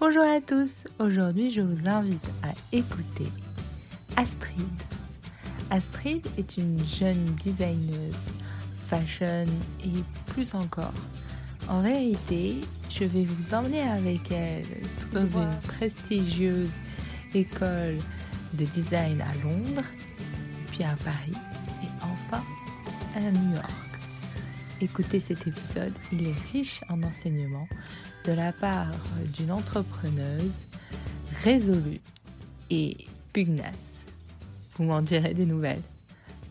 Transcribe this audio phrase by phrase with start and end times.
[0.00, 3.26] Bonjour à tous, aujourd'hui je vous invite à écouter
[4.16, 4.64] Astrid.
[5.70, 8.14] Astrid est une jeune designeuse,
[8.86, 9.46] fashion
[9.84, 10.94] et plus encore.
[11.68, 14.66] En réalité, je vais vous emmener avec elle
[15.12, 16.76] dans une prestigieuse
[17.34, 17.98] école
[18.52, 19.82] de design à Londres,
[20.70, 21.36] puis à Paris
[21.82, 22.44] et enfin
[23.16, 23.87] à New York.
[24.80, 27.68] Écoutez cet épisode, il est riche en enseignements
[28.24, 28.94] de la part
[29.36, 30.62] d'une entrepreneuse
[31.42, 31.98] résolue
[32.70, 32.96] et
[33.32, 33.96] pugnace.
[34.74, 35.82] Vous m'en direz des nouvelles.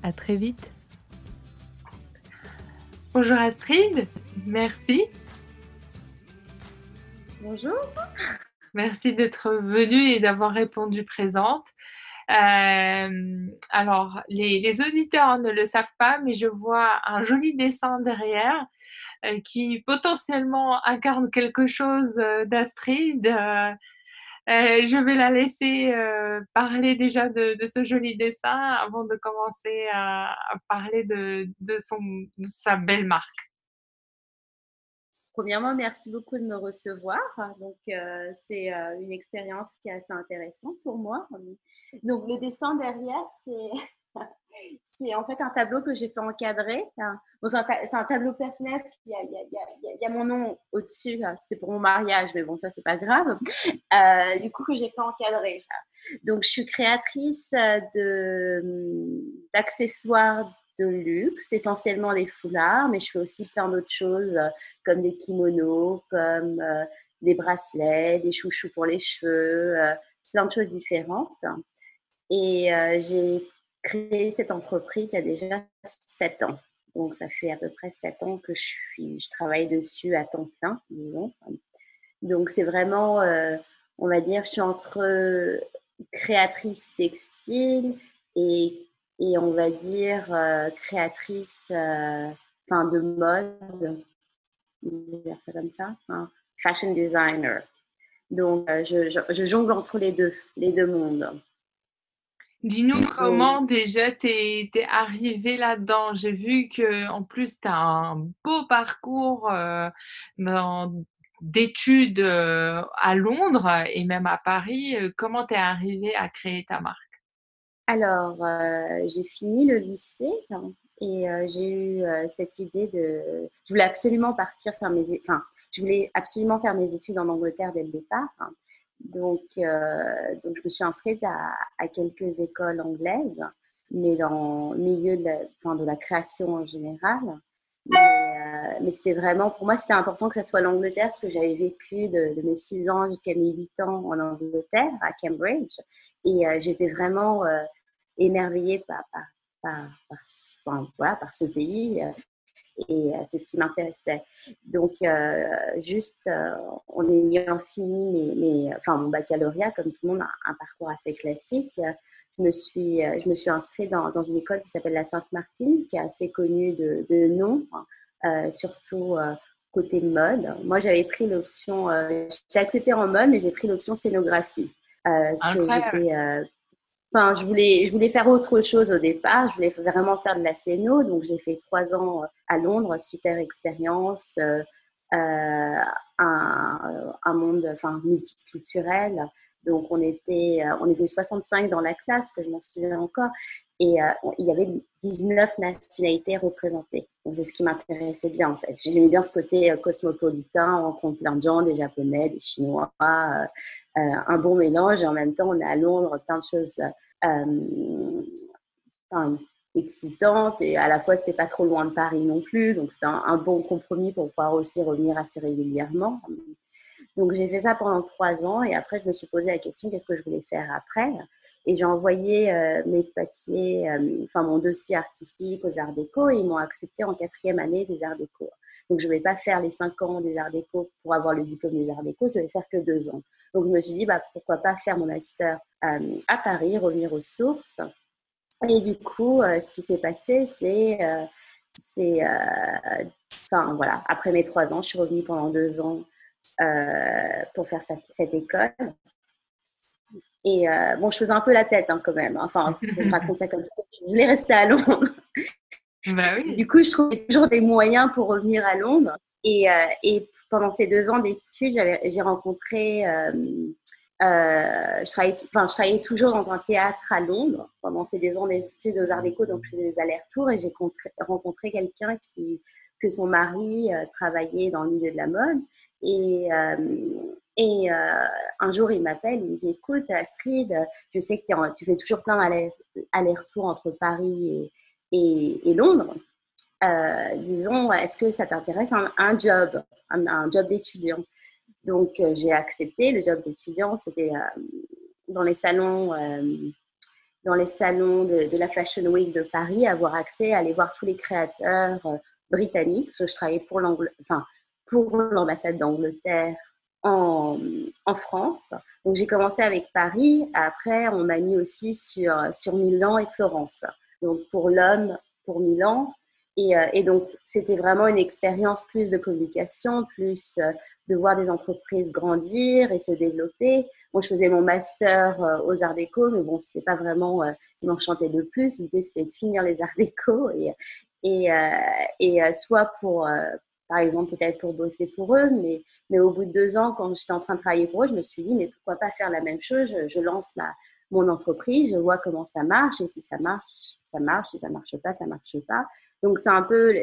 [0.04, 0.72] À très vite.
[3.14, 4.08] Bonjour Astrid,
[4.46, 5.06] merci.
[7.40, 7.80] Bonjour.
[8.74, 11.66] Merci d'être venue et d'avoir répondu présente.
[12.30, 18.66] Euh, alors, les, auditeurs ne le savent pas, mais je vois un joli dessin derrière
[19.26, 23.26] euh, qui potentiellement incarne quelque chose euh, d'Astrid.
[24.48, 25.94] je vais la laisser
[26.54, 30.36] parler déjà de, ce joli dessin avant de commencer à,
[30.70, 31.98] parler de, de, son,
[32.38, 33.47] de sa belle marque.
[35.38, 37.20] Premièrement, merci beaucoup de me recevoir.
[37.60, 41.28] Donc, euh, c'est euh, une expérience qui est assez intéressante pour moi.
[42.02, 44.16] Donc, le dessin derrière, c'est,
[44.84, 46.82] c'est en fait un tableau que j'ai fait encadrer.
[47.40, 47.58] Bon, c'est,
[47.94, 48.82] un, tableau personnel.
[49.06, 49.14] Il
[50.02, 51.22] y a, mon nom au-dessus.
[51.38, 53.38] C'était pour mon mariage, mais bon, ça, c'est pas grave.
[53.94, 55.64] Euh, du coup, que j'ai fait encadrer.
[56.24, 59.22] Donc, je suis créatrice de,
[59.54, 64.50] d'accessoires de luxe, essentiellement les foulards, mais je fais aussi plein d'autres choses euh,
[64.86, 66.86] comme des kimonos, comme euh,
[67.22, 69.96] des bracelets, des chouchous pour les cheveux, euh,
[70.32, 71.44] plein de choses différentes.
[72.30, 73.48] Et j'ai
[73.82, 76.60] créé cette entreprise il y a déjà sept ans.
[76.94, 80.26] Donc ça fait à peu près sept ans que je, suis, je travaille dessus à
[80.26, 81.32] temps plein, disons.
[82.22, 83.22] Donc c'est vraiment,
[83.98, 85.62] on va dire, je suis entre
[86.12, 87.98] créatrice textile
[88.36, 88.87] et
[89.20, 92.30] et on va dire euh, créatrice euh,
[92.70, 94.04] enfin de mode,
[94.82, 96.30] dire ça comme ça, hein,
[96.62, 97.64] fashion designer.
[98.30, 101.42] Donc euh, je, je, jongle entre les deux, les deux mondes.
[102.64, 106.14] Dis-nous comment déjà tu es, arrivée là-dedans.
[106.14, 109.50] J'ai vu que en plus tu as un beau parcours
[111.40, 114.98] d'études à Londres et même à Paris.
[115.16, 117.07] Comment tu es arrivée à créer ta marque?
[117.88, 123.50] Alors, euh, j'ai fini le lycée hein, et euh, j'ai eu euh, cette idée de.
[123.64, 125.06] Je voulais absolument partir faire mes.
[125.22, 128.28] Enfin, je voulais absolument faire mes études en Angleterre dès le départ.
[128.40, 128.52] Hein.
[129.00, 129.42] Donc,
[130.44, 133.42] donc, je me suis inscrite à, quelques écoles anglaises,
[133.92, 137.22] mais dans le milieu de la, enfin, de la création en général.
[137.86, 142.08] Mais, c'était vraiment, pour moi, c'était important que ça soit l'Angleterre, parce que j'avais vécu
[142.08, 145.80] de, de, mes 6 ans jusqu'à mes 8 ans en Angleterre, à Cambridge.
[146.26, 147.44] Et j'étais vraiment
[148.18, 149.04] émerveillée par,
[149.62, 149.90] par,
[150.66, 152.02] par, voilà, par ce pays.
[152.04, 152.12] Euh,
[152.90, 154.24] et euh, c'est ce qui m'intéressait.
[154.64, 155.48] Donc, euh,
[155.78, 160.54] juste en ayant fini mes, mes, enfin, mon baccalauréat, comme tout le monde, un, un
[160.54, 161.74] parcours assez classique,
[162.38, 165.88] je me suis, je me suis inscrite dans, dans une école qui s'appelle la Sainte-Martine,
[165.88, 167.66] qui est assez connue de, de nom,
[168.52, 169.16] surtout
[169.72, 170.58] côté mode.
[170.64, 171.88] Moi, j'avais pris l'option,
[172.30, 174.72] j'étais acceptée en mode, mais j'ai pris l'option scénographie.
[175.04, 176.14] parce que j'étais
[177.14, 179.48] Enfin, je voulais, je voulais faire autre chose au départ.
[179.48, 181.04] Je voulais vraiment faire de la scéno.
[181.04, 184.62] Donc, j'ai fait trois ans euh, à Londres, super expérience, euh,
[185.14, 185.80] euh,
[186.18, 189.26] un, un, monde enfin, multiculturel.
[189.66, 193.30] Donc, on était, on était 65 dans la classe, que je m'en souviens encore.
[193.80, 194.08] Et euh,
[194.40, 194.68] il y avait
[195.04, 197.08] 19 nationalités représentées.
[197.24, 198.76] Donc, c'est ce qui m'intéressait bien, en fait.
[198.82, 202.92] J'aimais bien ce côté euh, cosmopolitain, on rencontre plein de gens, des Japonais, des Chinois,
[203.02, 203.46] euh,
[203.94, 205.04] un bon mélange.
[205.04, 206.82] Et en même temps, on est à Londres, plein de choses
[209.76, 210.60] excitantes.
[210.62, 212.74] Et à la fois, c'était pas trop loin de Paris non plus.
[212.74, 216.22] Donc, c'était un, bon compromis pour pouvoir aussi revenir assez régulièrement.
[217.18, 219.90] Donc j'ai fait ça pendant trois ans et après je me suis posé la question
[219.90, 221.12] qu'est-ce que je voulais faire après?
[221.66, 226.38] Et j'ai envoyé euh, mes papiers, euh, enfin mon dossier artistique aux Arts Déco et
[226.38, 228.52] ils m'ont accepté en quatrième année des Arts Déco.
[228.92, 231.44] Donc je ne vais pas faire les cinq ans des Arts Déco pour avoir le
[231.44, 233.24] diplôme des Arts Déco, je vais faire que deux ans.
[233.56, 237.12] Donc je me suis dit bah pourquoi pas faire mon master euh, à Paris, revenir
[237.14, 237.82] aux sources.
[238.70, 240.98] Et du coup ce qui s'est passé c'est
[241.78, 242.22] c'est
[243.46, 246.04] enfin voilà après mes trois ans je suis revenue pendant deux ans
[247.54, 248.74] pour faire cette, école.
[250.46, 252.38] Et euh, bon, je faisais un peu la tête hein, quand même.
[252.38, 253.74] Enfin, je raconte ça comme ça.
[254.00, 255.04] Je voulais rester à Londres.
[256.08, 256.56] Bah oui.
[256.56, 259.18] Du coup, je trouvais toujours des moyens pour revenir à Londres.
[259.44, 259.68] Et,
[260.04, 261.74] et pendant ces deux ans d'études,
[262.04, 263.06] j'ai rencontré
[264.22, 268.36] euh, je, travaillais, enfin, je travaillais toujours dans un théâtre à Londres pendant ces deux
[268.38, 270.74] ans d'études aux Arts Déco, donc je faisais des allers-retours et j'ai
[271.20, 272.60] rencontré quelqu'un qui,
[273.00, 275.60] que son mari euh, travaillait dans le milieu de la mode.
[276.02, 276.76] Et, euh,
[277.58, 280.74] et un jour, il m'appelle, il me dit Écoute, Astrid,
[281.14, 284.72] je sais que tu fais toujours plein d'allers-retours entre Paris
[285.12, 286.16] et, Londres.
[287.38, 291.24] disons, est-ce que ça t'intéresse un, job, un job d'étudiant?
[291.88, 293.96] Donc, euh, j'ai accepté le job d'étudiant.
[293.96, 294.62] C'était euh,
[295.30, 296.70] dans les salons, euh,
[297.46, 301.16] dans les salons de, la Fashion Week de Paris, avoir accès aller voir tous les
[301.16, 302.00] créateurs
[302.52, 303.08] britanniques.
[303.08, 303.82] Parce que je travaillais pour
[304.20, 304.46] enfin,
[304.88, 306.56] pour l'ambassade d'Angleterre
[307.04, 307.58] en,
[308.16, 308.74] France.
[309.06, 310.50] Donc, j'ai commencé avec Paris.
[310.54, 313.86] Après, on m'a mis aussi sur, sur Milan et Florence.
[314.22, 316.12] Donc, pour l'homme, pour Milan,
[316.60, 320.72] euh, et, donc, c'était vraiment une expérience plus de communication, plus euh,
[321.08, 323.86] de voir des entreprises grandir et se développer.
[324.14, 327.80] Moi, je faisais mon master euh, aux arts déco, mais bon, c'était pas vraiment ce
[327.80, 328.80] qui m'enchantait le plus.
[328.80, 330.74] L'idée, c'était de finir les arts déco et,
[331.24, 331.50] et,
[332.20, 333.28] et soit pour,
[333.88, 337.14] par exemple, peut-être pour bosser pour eux, mais, mais au bout de deux ans, quand
[337.16, 339.30] j'étais en train de travailler pour eux, je me suis dit, mais pourquoi pas faire
[339.30, 339.96] la même chose?
[340.08, 340.74] Je, lance ma,
[341.12, 344.70] mon entreprise, je vois comment ça marche, et si ça marche, ça marche, si ça
[344.70, 345.86] marche pas, ça marche pas.
[346.22, 346.94] Donc, c'est un peu.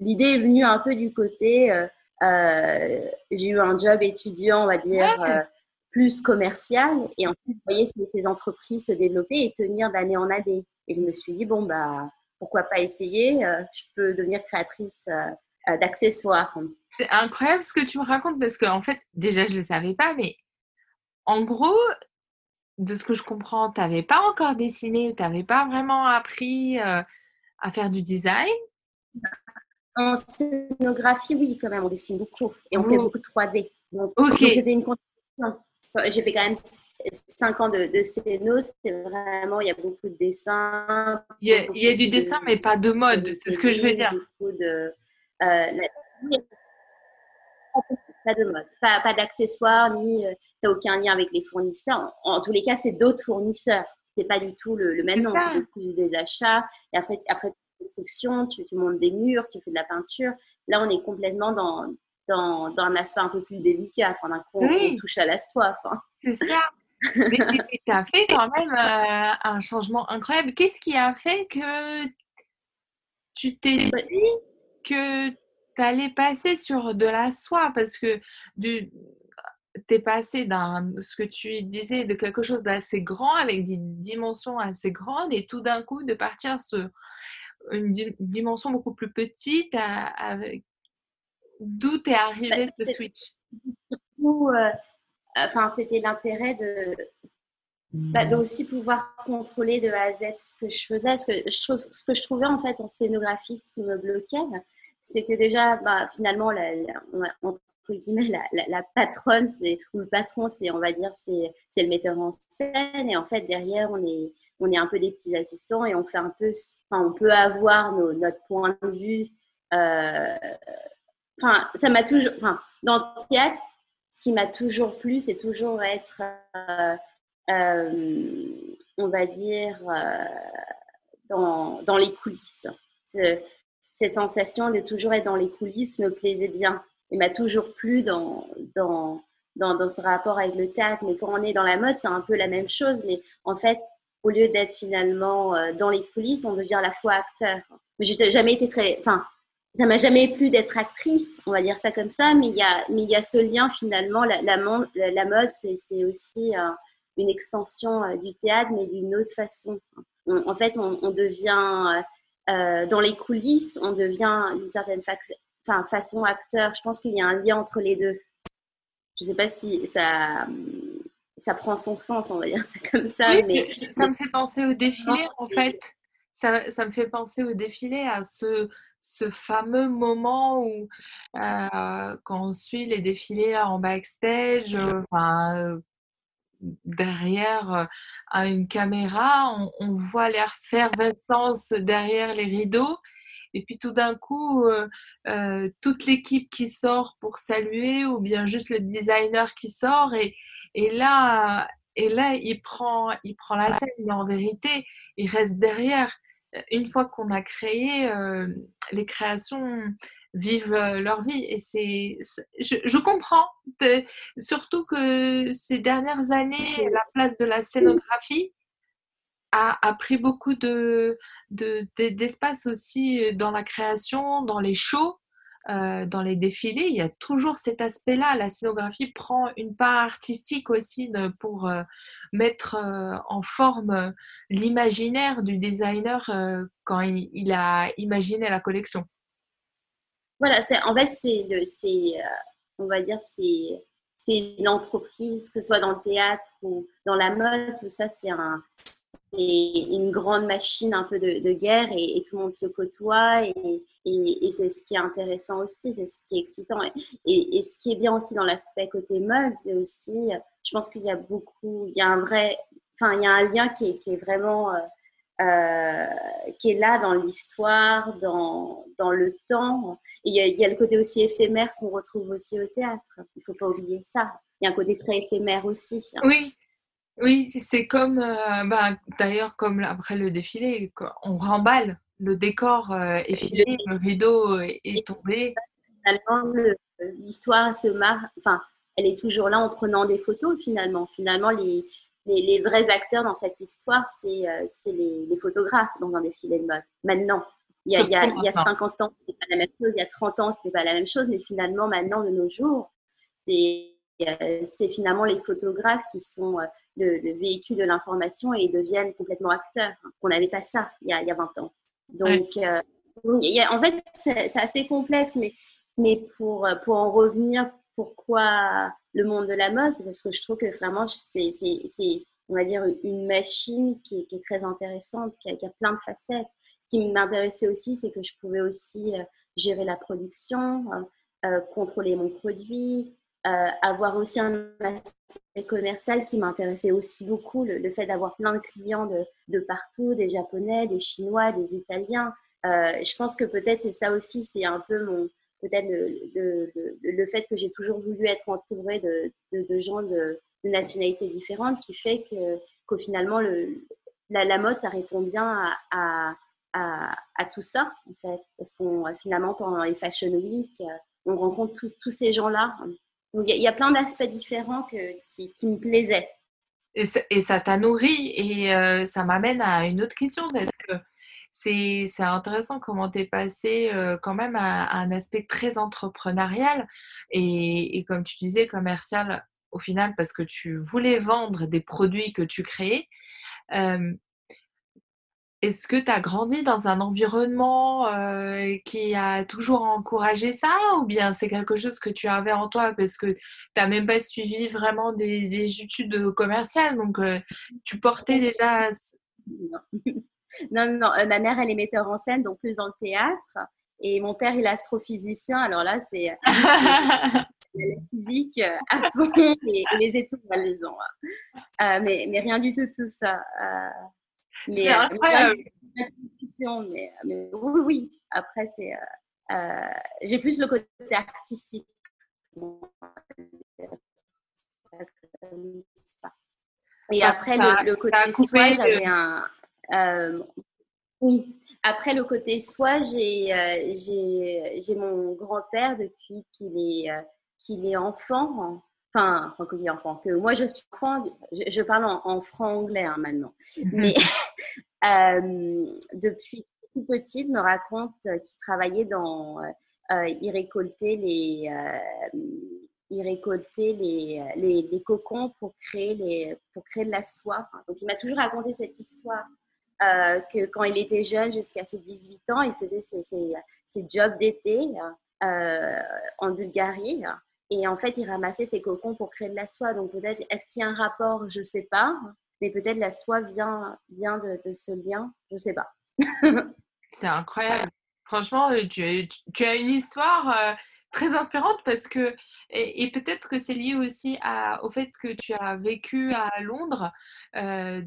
[0.00, 1.70] L'idée est venue un peu du côté.
[1.70, 1.86] Euh,
[2.22, 3.00] euh,
[3.30, 5.40] j'ai eu un job étudiant, on va dire, euh,
[5.90, 7.08] plus commercial.
[7.18, 10.64] Et ensuite, vous voyez ces entreprises se développer et tenir d'année en année.
[10.88, 12.10] Et je me suis dit, bon, bah,
[12.42, 13.38] pourquoi pas essayer
[13.72, 15.08] Je peux devenir créatrice
[15.68, 16.58] d'accessoires.
[16.90, 19.62] C'est incroyable ce que tu me racontes parce que, en fait, déjà, je ne le
[19.62, 20.34] savais pas, mais
[21.24, 21.78] en gros,
[22.78, 26.80] de ce que je comprends, tu n'avais pas encore dessiné, tu n'avais pas vraiment appris
[26.80, 27.06] à
[27.72, 28.50] faire du design?
[29.94, 33.70] En scénographie, oui, quand même, on dessine beaucoup et on fait beaucoup de 3D.
[33.92, 35.62] Donc, c'était une compétition.
[36.06, 36.54] J'ai fait quand même
[37.12, 41.22] 5 ans de, de scéno, c'est vraiment, il y a beaucoup de dessins.
[41.40, 43.70] Il y a, il y a du dessin, mais pas de mode, c'est ce que
[43.70, 44.12] je veux dire.
[44.40, 44.94] de,
[45.42, 45.66] euh,
[48.24, 52.14] pas de mode, pas, pas d'accessoires, ni euh, tu n'as aucun lien avec les fournisseurs.
[52.24, 53.84] En, en tous les cas, c'est d'autres fournisseurs
[54.16, 56.66] c'est pas du tout le, même nom, c'est plus des achats.
[56.92, 60.32] Et après, après construction, tu, tu montes des murs, tu fais de la peinture.
[60.68, 61.86] Là, on est complètement dans,
[62.28, 64.12] dans, dans un aspect un peu plus délicat.
[64.12, 65.76] Enfin, d'un coup, on touche à la soif.
[65.84, 66.00] Hein.
[66.22, 66.60] C'est ça.
[67.16, 67.36] Mais
[67.84, 70.54] tu as fait quand même euh, un changement incroyable.
[70.54, 72.06] Qu'est-ce qui a fait que
[73.34, 74.32] tu t'es dit
[74.84, 75.36] que tu
[75.82, 77.72] allais passer sur de la soie?
[77.74, 78.20] Parce que
[78.56, 78.92] du,
[79.88, 83.78] tu es passé dans ce que tu disais de quelque chose d'assez grand avec des
[83.78, 86.88] dimensions assez grandes et tout d'un coup de partir sur
[87.70, 90.64] une dimension beaucoup plus petite avec
[91.60, 93.34] d'où t'es arrivé bah, ce switch?
[94.24, 94.70] Euh,
[95.36, 96.94] enfin c'était l'intérêt de
[97.92, 101.62] bah, aussi pouvoir contrôler de A à Z ce que je faisais ce que je
[101.62, 104.38] trouve ce que je trouvais en fait en scénographie ce qui me bloquait
[105.00, 106.72] c'est que déjà bah, finalement la,
[108.52, 112.18] la, la, patronne, c'est, ou le patron, c'est, on va dire, c'est, c'est le metteur
[112.18, 113.08] en scène.
[113.08, 116.04] Et en fait, derrière, on est, on est un peu des petits assistants et on
[116.04, 116.52] fait un peu,
[116.90, 119.28] enfin, on peut avoir notre point de vue.
[119.72, 120.36] Euh,
[121.40, 123.60] enfin, ça m'a toujours, enfin, dans le théâtre,
[124.10, 126.22] ce qui m'a toujours plu, c'est toujours être,
[126.56, 126.96] euh,
[127.50, 128.48] euh,
[128.98, 129.80] on va dire,
[131.30, 132.66] dans, dans les coulisses.
[133.04, 138.02] Cette sensation de toujours être dans les coulisses me plaisait bien il m'a toujours plu
[138.02, 139.22] dans, dans,
[139.54, 141.04] dans, ce rapport avec le théâtre.
[141.04, 143.04] Mais quand on est dans la mode, c'est un peu la même chose.
[143.04, 143.78] Mais en fait,
[144.22, 147.58] au lieu d'être finalement euh, dans les coulisses, on devient à la fois acteur.
[147.98, 149.24] Mais j'ai jamais été très, enfin,
[149.74, 152.34] ça m'a jamais plu d'être actrice, on va dire ça comme ça.
[152.34, 154.24] Mais il y a, mais il y a ce lien finalement.
[154.24, 156.70] La, la, la mode, c'est aussi euh,
[157.16, 159.80] une extension euh, du théâtre, mais d'une autre façon.
[160.26, 162.02] en fait, on, on devient
[162.48, 166.74] dans les coulisses, on devient d'une certaine façon acteur.
[166.74, 168.18] Je pense qu'il y a un lien entre les deux.
[169.18, 170.46] Je ne sais pas si ça,
[171.36, 173.42] ça prend son sens, on va dire ça comme ça.
[173.46, 175.80] mais ça me fait penser au défilé, en fait.
[176.32, 178.68] Ça, ça, me fait penser au défilé, à ce,
[179.02, 180.88] ce fameux moment où,
[181.36, 184.78] euh, quand on suit les défilés en backstage,
[186.84, 187.88] derrière
[188.34, 192.96] euh, une caméra, on, on voit l'effervescence derrière les rideaux
[193.54, 194.64] et puis tout d'un coup,
[195.26, 200.34] euh, toute l'équipe qui sort pour saluer, ou bien juste le designer qui sort, et,
[200.92, 201.68] là,
[202.62, 206.14] prend, il prend la scène, mais en vérité, il reste derrière.
[206.70, 208.46] Une fois qu'on a créé, euh,
[208.92, 209.82] les créations
[210.34, 211.44] vivent leur vie.
[211.44, 212.18] Et c'est,
[212.58, 213.46] je, comprends,
[214.38, 218.52] surtout que ces dernières années, la place de la scénographie
[219.52, 221.18] a, pris beaucoup de,
[221.50, 225.18] d'espace aussi dans la création, dans les shows.
[225.68, 228.34] Euh, dans les défilés, il y a toujours cet aspect-là.
[228.34, 231.84] La scénographie prend une part artistique aussi pour euh,
[232.32, 234.14] mettre euh, en forme
[234.50, 236.30] l'imaginaire du designer
[236.84, 239.04] quand il, a imaginé la collection.
[240.40, 241.46] Voilà, en fait, c'est,
[242.78, 243.84] on va dire, c'est,
[244.16, 248.08] c'est une entreprise, que ce soit dans le théâtre ou dans la mode, tout ça,
[248.08, 248.62] c'est un,
[249.36, 253.42] une grande machine un peu de, guerre et, tout le monde se côtoie
[254.04, 256.78] et, c'est ce qui est intéressant aussi, c'est ce qui est excitant.
[257.24, 260.30] Et, ce qui est bien aussi dans l'aspect côté mode, c'est aussi,
[260.64, 262.58] je pense qu'il y a beaucoup, il y a un vrai,
[263.00, 264.78] enfin, il y a un lien qui est, vraiment, euh,
[265.40, 266.06] euh,
[266.58, 269.98] qui est là dans l'histoire, dans, dans le temps.
[270.24, 273.02] Il y, a, le côté aussi éphémère qu'on retrouve aussi au théâtre.
[273.18, 274.32] Il ne faut pas oublier ça.
[274.60, 276.04] Il y a un côté très éphémère aussi.
[276.22, 276.54] Oui,
[277.18, 280.92] oui, c'est comme, euh, bah, d'ailleurs, comme après le défilé,
[281.22, 285.54] on remballe, le décor euh, est filé, le rideau est, tombé.
[286.04, 286.52] Finalement,
[287.18, 288.60] l'histoire se marre, enfin,
[288.96, 291.06] elle est toujours là en prenant des photos finalement.
[291.08, 291.84] Finalement, les,
[292.26, 296.66] les, vrais acteurs dans cette histoire, c'est euh, les, les, photographes dans un défilé de
[296.66, 296.82] mode.
[297.02, 297.42] Maintenant,
[297.86, 299.68] il y a, il y a, il y a 50 ans, ce pas la même
[299.80, 302.22] chose, il y a 30 ans, ce n'est pas la même chose, mais finalement, maintenant,
[302.22, 302.92] de nos jours,
[303.48, 306.58] c'est finalement les photographes qui sont
[306.96, 309.94] le, véhicule de l'information et ils deviennent complètement acteurs.
[310.22, 311.72] On n'avait pas ça il y, a, il y a 20 ans.
[312.12, 312.80] Donc, euh,
[313.24, 315.52] en fait, c'est assez complexe, mais,
[315.98, 320.42] mais pour, pour en revenir, pourquoi le monde de la mode C'est parce que je
[320.42, 321.50] trouve que vraiment, c'est,
[322.48, 326.00] on va dire, une machine qui est, très intéressante, qui a, qui a, plein de
[326.04, 326.46] facettes.
[326.80, 329.22] Ce qui m'intéressait aussi, c'est que je pouvais aussi euh,
[329.56, 330.84] gérer la production,
[331.44, 337.90] euh, contrôler mon produit, euh, avoir aussi un aspect commercial qui m'intéressait aussi beaucoup, le,
[337.90, 342.32] fait d'avoir plein de clients de, de, partout, des Japonais, des Chinois, des Italiens.
[342.64, 345.28] Euh, je pense que peut-être c'est ça aussi, c'est un peu mon,
[345.60, 346.72] peut-être le, le,
[347.02, 351.92] le, fait que j'ai toujours voulu être entourée de, de gens de, nationalités différentes qui
[351.92, 353.84] fait que qu'au finalement le,
[354.30, 356.36] la, la, mode ça répond bien à,
[356.72, 360.80] à, à, tout ça en fait parce qu'on finalement pendant les Fashion Week
[361.26, 362.76] on rencontre tous ces gens là
[363.34, 366.28] il y, a plein d'aspects différents qui, me plaisaient.
[366.94, 367.06] Et,
[367.40, 370.92] ça t'a nourri et euh, ça m'amène à une autre question parce que
[371.50, 376.86] c'est intéressant comment tu es passé euh, quand même à, un aspect très entrepreneurial
[377.30, 382.42] et, comme tu disais, commercial au final parce que tu voulais vendre des produits que
[382.42, 383.08] tu créais.
[383.74, 384.12] Euh,
[385.62, 391.04] est-ce que tu as grandi dans un environnement euh, qui a toujours encouragé ça ou
[391.06, 393.40] bien c'est quelque chose que tu avais en toi parce que tu
[393.76, 397.38] n'as même pas suivi vraiment des, études commerciales donc euh,
[397.84, 398.90] tu portais déjà...
[400.70, 401.12] Non, non, non.
[401.18, 403.58] Euh, ma mère elle est metteur en scène donc plus dans le théâtre
[404.00, 407.46] et mon père il est astrophysicien alors là c'est la
[408.10, 409.32] physique à fond
[409.66, 410.94] et, les étoiles les ont.
[411.78, 412.00] Hein.
[412.00, 413.40] mais, mais rien du tout tout ça.
[414.68, 415.08] Mais, euh,
[416.88, 418.20] mais, mais, oui, oui.
[418.30, 419.92] Après, c'est, euh, euh,
[420.22, 421.86] j'ai plus le côté artistique.
[427.12, 429.44] Et après, le, côté soi, j'avais un.
[431.20, 431.58] oui.
[431.82, 433.48] Après, le côté soi, j'ai,
[433.94, 437.10] j'ai, j'ai mon grand-père depuis qu'il est,
[437.58, 443.04] qu'il est enfant enfin, il enfant, que moi je suis enfant, je, parle en, franc-anglais
[443.04, 443.90] hein, maintenant, mhm.
[443.92, 444.14] mais
[445.04, 449.68] euh, depuis tout petite, me raconte qu'il travaillait dans, euh,
[450.12, 451.70] euh, il récoltait les,
[453.10, 457.68] il récoltait les, les, les, cocons pour créer, les, pour créer de la soie.
[457.88, 459.44] Donc il m'a toujours raconté cette histoire.
[460.00, 463.52] que quand il était jeune, jusqu'à ses 18 ans, il faisait ses, ses,
[463.84, 464.78] ses jobs d'été
[465.40, 467.24] en Bulgarie.
[467.74, 469.94] Et en fait, il ramassait ses cocons pour créer de la soie.
[469.94, 471.48] Donc peut-être, est-ce qu'il y a un rapport?
[471.48, 472.14] Je ne sais pas.
[472.60, 475.32] Mais peut-être la soie vient, vient de, ce lien.
[475.48, 475.90] Je ne sais pas.
[477.12, 477.90] C'est incroyable.
[478.24, 480.74] Franchement, euh, tu, tu, as une histoire euh,
[481.12, 482.36] très inspirante parce que,
[482.68, 487.10] et, peut-être que c'est lié aussi à, au fait que tu as vécu à Londres.
[487.56, 488.02] Euh,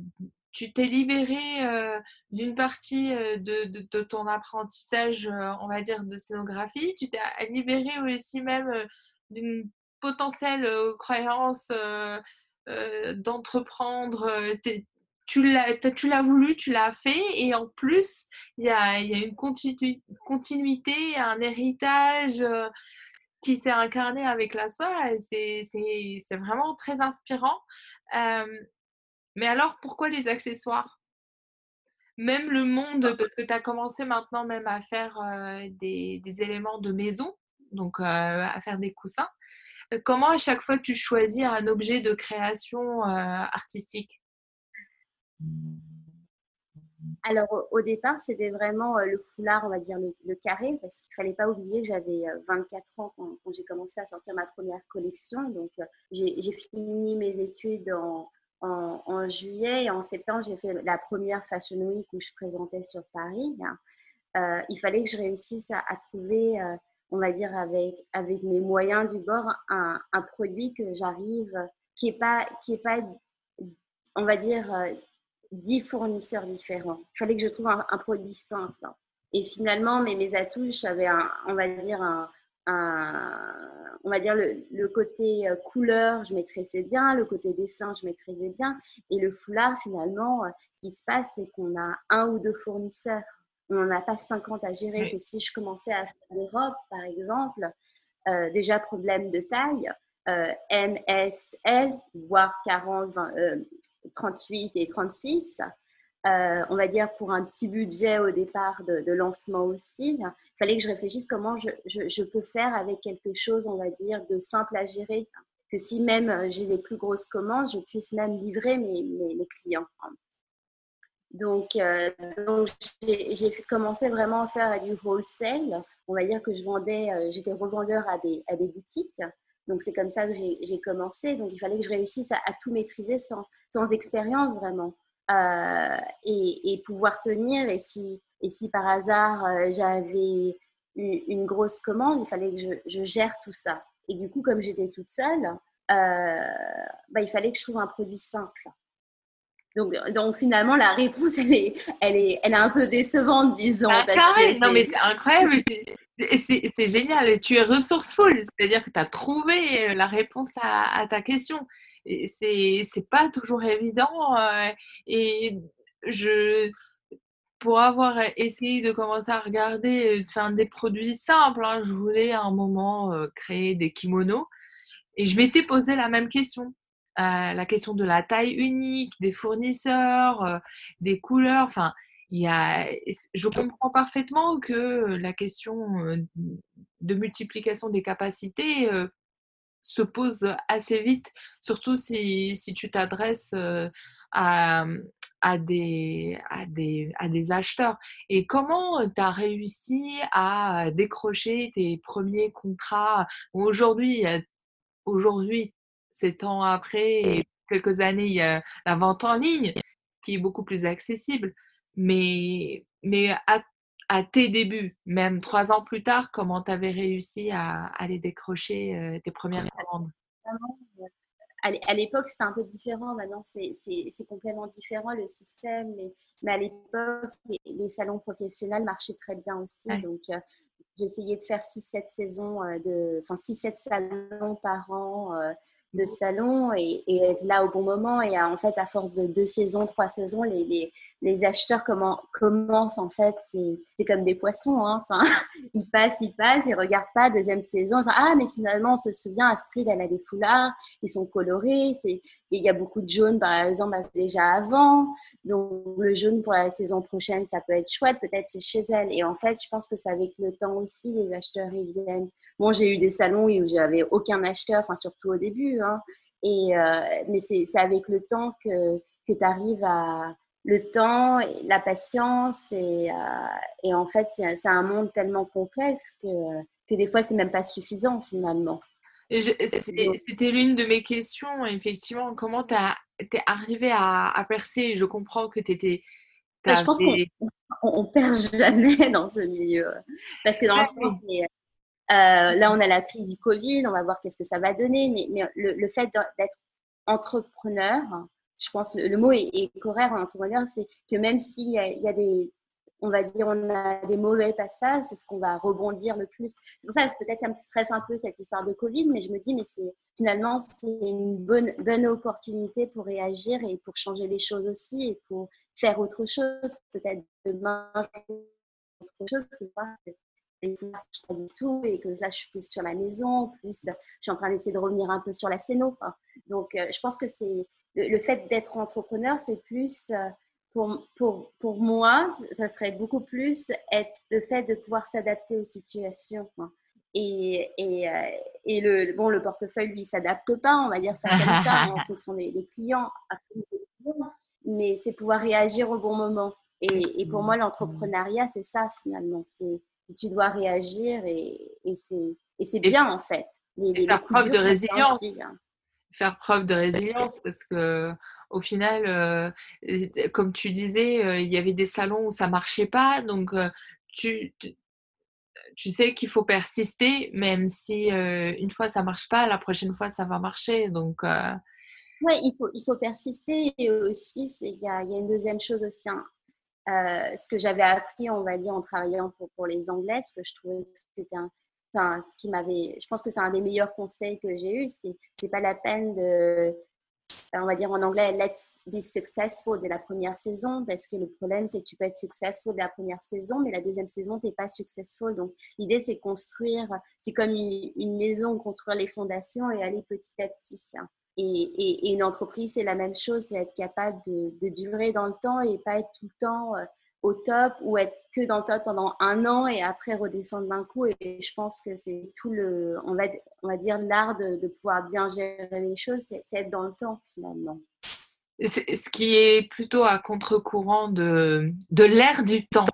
[0.52, 5.30] tu t'es libéré d'une partie de, de, de, ton apprentissage,
[5.60, 6.96] on va dire, de scénographie.
[6.98, 7.20] Tu t'es
[7.50, 8.88] libéré aussi même
[9.30, 9.70] d'une
[10.02, 11.72] potentielle croyance
[12.68, 14.58] d'entreprendre
[15.26, 18.28] tu l'as voulu, tu l'as fait, et en plus,
[18.58, 22.70] il y a, y a, une continuité, un héritage euh,
[23.42, 25.10] qui s'est incarné avec la soie.
[25.20, 25.68] C'est
[26.32, 27.60] vraiment très inspirant.
[28.16, 28.46] Euh,
[29.36, 31.00] mais alors, pourquoi les accessoires?
[32.18, 36.42] Même le monde, parce que tu as commencé maintenant même à faire euh, des, des,
[36.42, 37.36] éléments de maison,
[37.76, 39.30] donc à faire des coussins.
[40.04, 44.22] Comment à chaque fois tu choisis un objet de création artistique?
[47.24, 51.10] Alors, au départ, c'était vraiment euh, le foulard, on va dire le, carré, parce qu'il
[51.12, 54.46] ne fallait pas oublier que j'avais 24 euh, ans quand, j'ai commencé à sortir ma
[54.46, 55.50] première collection.
[55.50, 58.30] Donc, euh, j'ai fini mes études en,
[58.62, 63.04] en, juillet et en septembre, j'ai fait la première Fashion Week où je présentais sur
[63.14, 63.56] Paris.
[64.70, 66.60] il fallait que je réussisse à, trouver,
[67.12, 71.54] on va dire, avec, avec mes moyens du bord, un, un produit que j'arrive,
[71.96, 72.98] qui n'est pas, qui est pas,
[74.16, 74.72] on va dire,
[75.52, 77.02] dix fournisseurs différents.
[77.14, 78.88] Il fallait que je trouve un, produit simple.
[79.34, 82.30] Et finalement, mes, mes atouts, j'avais, un, on va dire, un,
[84.06, 88.50] on va dire le, côté euh, couleur, je maîtrisais bien, le côté dessin, je maîtrisais
[88.50, 88.78] bien.
[89.10, 92.54] Et le foulard, finalement, euh, ce qui se passe, c'est qu'on a un ou deux
[92.54, 93.24] fournisseurs.
[93.70, 95.10] On n'en a pas 50 à gérer.
[95.10, 97.70] Que si je commençais à faire des robes, par exemple,
[98.28, 99.92] euh, déjà problème de taille,
[100.28, 103.16] euh, NSL, voire 40,
[104.14, 105.62] 38 et 36.
[106.26, 110.76] Euh, on va dire pour un petit budget au départ de, lancement aussi, il fallait
[110.76, 114.76] que je réfléchisse comment je, peux faire avec quelque chose, on va dire, de simple
[114.76, 115.28] à gérer,
[115.70, 119.46] que si même euh, j'ai des plus grosses commandes, je puisse même livrer mes, mes,
[119.46, 119.86] clients.
[121.36, 122.12] Donc, euh,
[122.46, 122.70] donc
[123.04, 125.84] j'ai commencé vraiment à faire du wholesale.
[126.08, 129.22] On va dire que je vendais, j'étais revendeur à des, boutiques.
[129.68, 131.36] Donc, c'est comme ça que j'ai commencé.
[131.36, 134.96] Donc, il fallait que je réussisse à, tout maîtriser sans, expérience vraiment.
[135.32, 137.70] Euh, et, pouvoir tenir.
[137.70, 140.56] Et si, et par hasard euh, j'avais
[140.96, 143.84] une, grosse commande, il fallait que je, gère tout ça.
[144.08, 145.46] Et du coup, comme j'étais toute seule,
[145.92, 146.54] euh,
[147.10, 148.70] bah, il fallait que je trouve un produit simple.
[149.76, 153.90] Donc, donc finalement, la réponse, elle est, elle est, elle est un peu décevante, disons.
[153.92, 155.62] Ah, parce non, mais c'est incroyable.
[156.18, 157.40] C'est génial.
[157.42, 161.68] Tu es resourceful, c'est-à-dire que tu as trouvé la réponse à, ta question.
[162.06, 164.38] C'est pas toujours évident.
[164.38, 164.70] Euh,
[165.08, 165.58] et
[166.08, 166.72] je,
[167.60, 172.44] pour avoir essayé de commencer à regarder enfin, des produits simples, hein, je voulais à
[172.44, 174.48] un moment euh, créer des kimonos.
[175.18, 176.74] Et je m'étais posé la même question.
[177.18, 180.62] Euh, la question de la taille unique, des fournisseurs,
[181.00, 181.68] des couleurs.
[181.68, 181.94] Enfin,
[182.32, 182.88] il y a,
[183.34, 185.78] je comprends parfaitement que la question
[187.02, 188.90] de multiplication des capacités
[189.84, 193.54] se pose assez vite, surtout si, si tu t'adresses
[194.32, 194.86] à,
[195.42, 197.98] à, des, à, des, à des acheteurs.
[198.30, 203.28] Et comment tu as réussi à décrocher tes premiers contrats?
[203.54, 204.24] Aujourd'hui,
[205.06, 205.75] aujourd'hui,
[206.16, 209.74] sept ans après, quelques années, il y a la vente en ligne
[210.24, 211.54] qui est beaucoup plus accessible.
[211.96, 213.64] Mais, mais à,
[214.10, 218.96] à tes débuts, même trois ans plus tard, comment tu avais réussi à aller décrocher
[218.96, 220.10] euh, tes premières commandes?
[221.88, 223.16] À l'époque, c'était un peu différent.
[223.16, 225.96] Maintenant, c'est complètement différent le système.
[225.96, 227.32] Mais, mais à l'époque,
[227.66, 229.90] les, salons professionnels marchaient très bien aussi.
[230.04, 230.38] Donc, euh,
[231.00, 235.34] j'essayais de faire 6-7 saisons, euh, enfin 6-7 salons par an
[235.96, 238.22] de salon et, être là au bon moment.
[238.22, 243.00] Et en fait, à force de deux saisons, trois saisons, les, les, acheteurs comment, commencent
[243.00, 244.86] en fait, c'est comme des poissons.
[244.86, 245.02] Hein.
[245.02, 245.22] Enfin,
[245.74, 247.30] ils passent, ils passent, ils regardent pas.
[247.30, 251.26] Deuxième saison, ah mais finalement, on se souvient, Astrid, elle a des foulards, ils sont
[251.26, 251.92] colorés.
[252.52, 255.08] Il y a beaucoup de jaune, par exemple, déjà avant.
[255.44, 258.18] Donc le jaune pour la saison prochaine, ça peut être chouette.
[258.22, 259.12] Peut-être c'est chez elle.
[259.12, 262.30] Et en fait, je pense que c'est avec le temps aussi, les acheteurs ils viennent.
[262.60, 265.80] Bon, j'ai eu des salons où j'avais aucun acheteur, enfin surtout au début.
[265.82, 265.85] Hein.
[266.44, 271.80] Et, euh, mais c'est avec le temps que, que tu arrives à le temps, la
[271.80, 272.72] patience.
[272.72, 273.14] Et, euh,
[273.84, 276.28] et en fait, c'est un monde tellement complexe que,
[276.90, 278.82] que des fois, c'est même pas suffisant finalement.
[279.30, 282.36] C'était l'une de mes questions, effectivement.
[282.36, 284.98] Comment tu es arrivé à, à, percer?
[284.98, 286.04] Je comprends que tu étais.
[286.66, 289.88] Je pense qu'on ne perd jamais dans ce milieu.
[290.44, 291.24] Parce que dans le sens,
[292.10, 295.10] là, on a la crise du Covid, on va voir qu'est-ce que ça va donner.
[295.10, 296.58] Mais, mais le, fait d'être
[297.08, 298.02] entrepreneur,
[298.58, 302.00] je pense le, le mot est, est, correct en entrepreneur, c'est que même s'il y,
[302.02, 302.52] y, a des
[303.02, 306.56] on va dire, on a des mauvais passages, c'est ce qu'on va rebondir le plus.
[306.80, 309.22] C'est pour ça que peut-être ça me stresse un peu cette histoire de Covid, mais
[309.22, 313.96] je me dis, mais c'est finalement, c'est une bonne, bonne opportunité pour réagir et pour
[313.96, 316.78] changer les choses aussi et pour faire autre chose.
[316.94, 317.92] Peut-être demain,
[319.00, 319.66] autre chose que
[320.64, 320.92] moi,
[321.28, 324.32] pas du tout et que là je suis plus sur la maison, plus je suis
[324.32, 325.98] en train d'essayer de revenir un peu sur la scéno.
[326.48, 330.30] Donc euh, je pense que c'est le, fait d'être entrepreneur, c'est plus euh,
[330.74, 335.64] pour, pour, pour, moi, ça serait beaucoup plus être le fait de pouvoir s'adapter aux
[335.64, 336.50] situations.
[337.14, 338.28] Et, et, euh,
[338.66, 342.00] et, le, bon, le portefeuille, lui, s'adapte pas, on va dire ça comme ça, en
[342.08, 343.10] fonction des, clients.
[344.66, 346.54] Mais c'est pouvoir réagir au bon moment.
[346.82, 349.44] Et, et pour moi, l'entrepreneuriat, c'est ça finalement.
[349.46, 349.82] C'est
[350.14, 353.46] tu dois réagir et, et c'est bien en fait.
[353.78, 355.24] Les, faire preuve de résilience.
[355.42, 355.58] Hein.
[356.12, 358.14] Faire preuve de résilience parce que
[358.50, 359.52] au final, euh,
[360.32, 363.70] comme tu disais, euh, il y avait des salons où ça marchait pas, donc euh,
[364.08, 364.56] tu,
[365.76, 370.10] tu sais qu'il faut persister, même si une fois ça marche pas, la prochaine fois
[370.10, 370.90] ça va marcher.
[370.90, 371.24] Donc
[372.22, 373.74] oui, il faut, il faut persister.
[373.78, 376.24] Et aussi, il y a, y a, une deuxième chose aussi hein.
[376.88, 380.44] Euh, ce que j'avais appris, on va dire, en travaillant pour, les Anglais, ce que
[380.44, 381.50] je trouvais que c'était un,
[381.94, 384.88] enfin, ce qui m'avait, je pense que c'est un des meilleurs conseils que j'ai eu,
[384.88, 386.76] c'est, c'est pas la peine de,
[387.54, 391.28] on va dire en anglais, let's be successful de la première saison, parce que le
[391.28, 394.40] problème, c'est que tu peux être successful de la première saison, mais la deuxième saison,
[394.40, 395.36] tu n'es pas successful.
[395.36, 400.42] Donc, l'idée, c'est construire, c'est comme une, une, maison, construire les fondations et aller petit
[400.42, 400.94] à petit.
[401.38, 405.62] Et, une entreprise, c'est la même chose, c'est être capable de, durer dans le temps
[405.62, 406.86] et pas être tout le temps euh,
[407.22, 410.84] au top ou être que dans le top pendant un an et après redescendre d'un
[410.84, 411.06] coup.
[411.08, 413.26] Et je pense que c'est tout le, on va,
[413.64, 417.20] on va dire, l'art de, pouvoir bien gérer les choses, c'est être dans le temps
[417.26, 417.80] finalement.
[418.60, 422.86] Ce qui est plutôt à contre-courant de, de l'ère du temps